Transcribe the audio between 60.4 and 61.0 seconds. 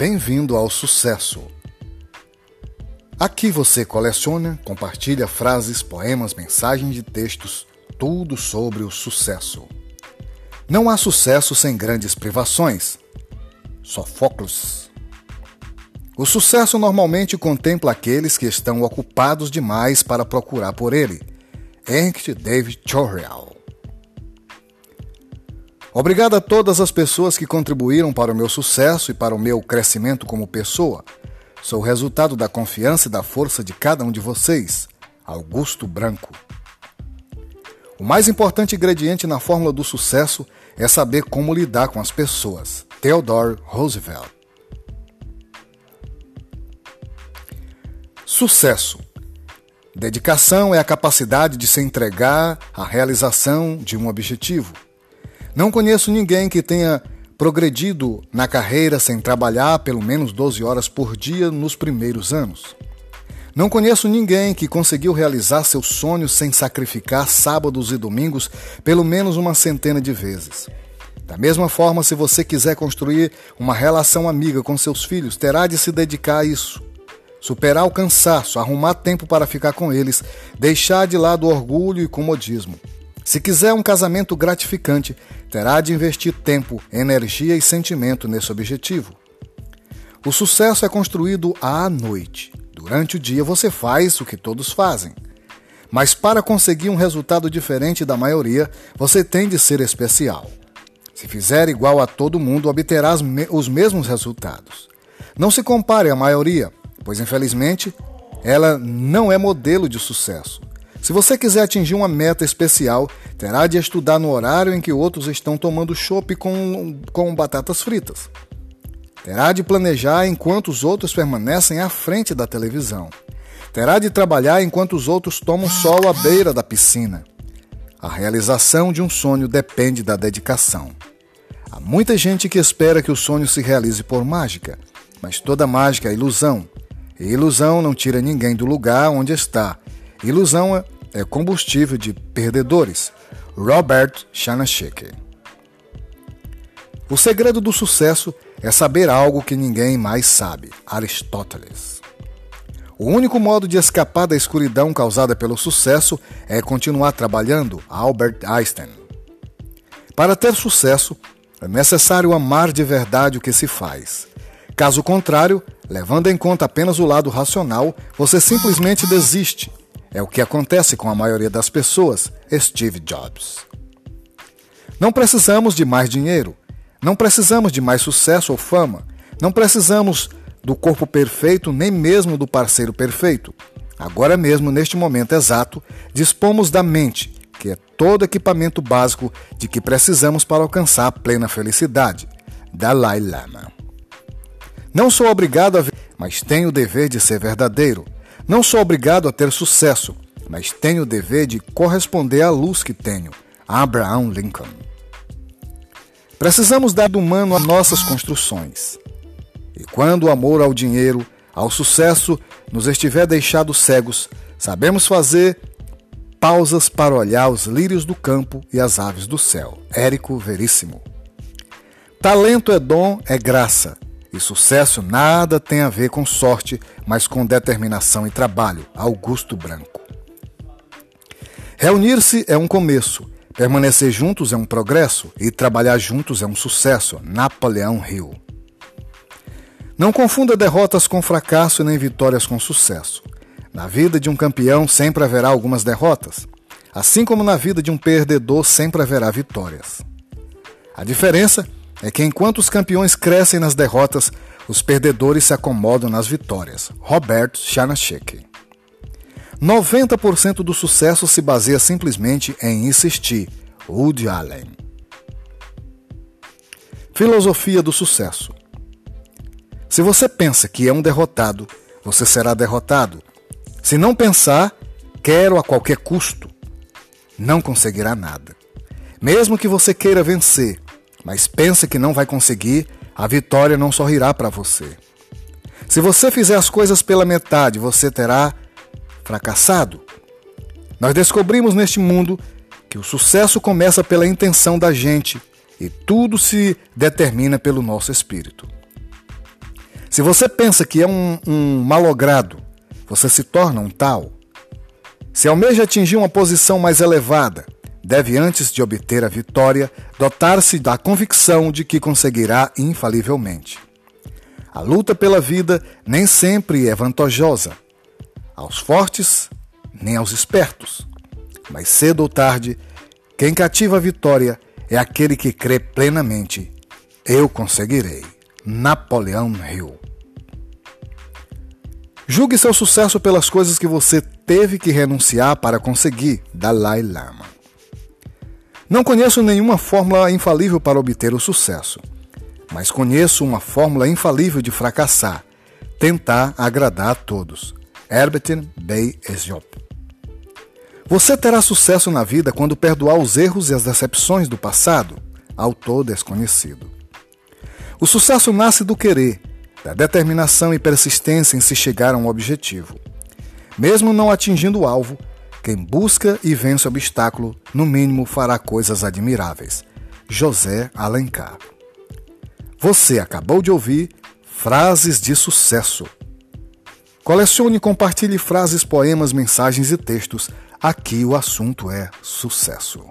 horas